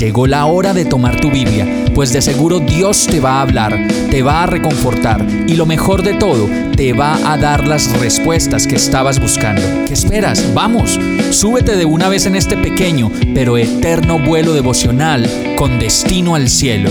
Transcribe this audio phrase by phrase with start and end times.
[0.00, 3.86] Llegó la hora de tomar tu Biblia, pues de seguro Dios te va a hablar,
[4.10, 8.66] te va a reconfortar y lo mejor de todo, te va a dar las respuestas
[8.66, 9.60] que estabas buscando.
[9.86, 10.54] ¿Qué esperas?
[10.54, 10.98] Vamos,
[11.32, 15.28] súbete de una vez en este pequeño pero eterno vuelo devocional
[15.58, 16.88] con destino al cielo.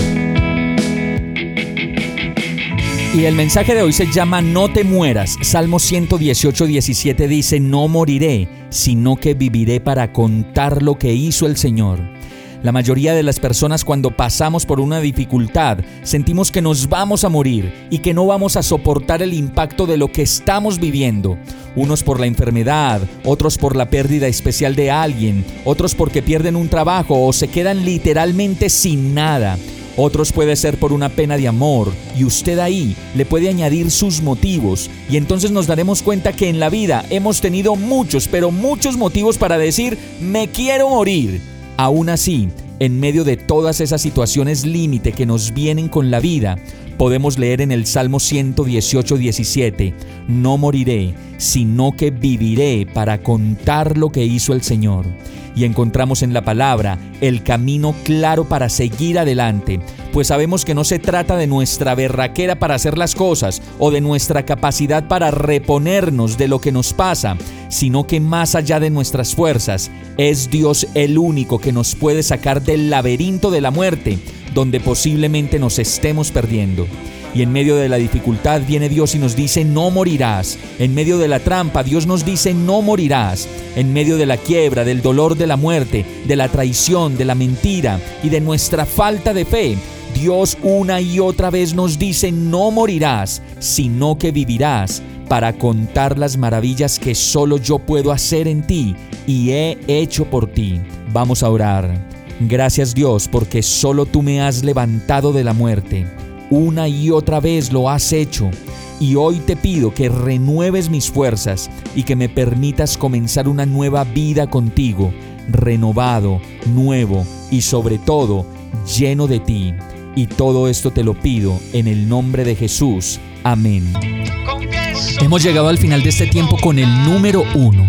[3.12, 5.36] Y el mensaje de hoy se llama No te mueras.
[5.42, 11.56] Salmo 118, 17 dice, No moriré, sino que viviré para contar lo que hizo el
[11.56, 12.19] Señor.
[12.62, 17.30] La mayoría de las personas cuando pasamos por una dificultad sentimos que nos vamos a
[17.30, 21.38] morir y que no vamos a soportar el impacto de lo que estamos viviendo.
[21.74, 26.68] Unos por la enfermedad, otros por la pérdida especial de alguien, otros porque pierden un
[26.68, 29.56] trabajo o se quedan literalmente sin nada.
[29.96, 34.20] Otros puede ser por una pena de amor y usted ahí le puede añadir sus
[34.20, 38.98] motivos y entonces nos daremos cuenta que en la vida hemos tenido muchos, pero muchos
[38.98, 41.40] motivos para decir me quiero morir.
[41.80, 46.58] Aún así, en medio de todas esas situaciones límite que nos vienen con la vida,
[46.98, 49.94] podemos leer en el Salmo 118, 17,
[50.28, 55.06] no moriré, sino que viviré para contar lo que hizo el Señor.
[55.54, 59.80] Y encontramos en la palabra el camino claro para seguir adelante,
[60.12, 64.00] pues sabemos que no se trata de nuestra berraquera para hacer las cosas o de
[64.00, 67.36] nuestra capacidad para reponernos de lo que nos pasa,
[67.68, 72.62] sino que más allá de nuestras fuerzas, es Dios el único que nos puede sacar
[72.62, 74.18] del laberinto de la muerte,
[74.54, 76.86] donde posiblemente nos estemos perdiendo.
[77.34, 80.58] Y en medio de la dificultad viene Dios y nos dice, no morirás.
[80.78, 83.48] En medio de la trampa, Dios nos dice, no morirás.
[83.76, 87.34] En medio de la quiebra, del dolor de la muerte, de la traición, de la
[87.34, 89.76] mentira y de nuestra falta de fe,
[90.14, 96.36] Dios una y otra vez nos dice, no morirás, sino que vivirás para contar las
[96.36, 98.96] maravillas que solo yo puedo hacer en ti
[99.26, 100.80] y he hecho por ti.
[101.12, 102.08] Vamos a orar.
[102.40, 106.06] Gracias Dios porque solo tú me has levantado de la muerte.
[106.50, 108.50] Una y otra vez lo has hecho.
[108.98, 114.04] Y hoy te pido que renueves mis fuerzas y que me permitas comenzar una nueva
[114.04, 115.12] vida contigo,
[115.48, 118.44] renovado, nuevo y sobre todo
[118.98, 119.74] lleno de ti.
[120.16, 123.20] Y todo esto te lo pido en el nombre de Jesús.
[123.44, 123.92] Amén.
[125.20, 127.88] Hemos llegado al final de este tiempo con el número uno.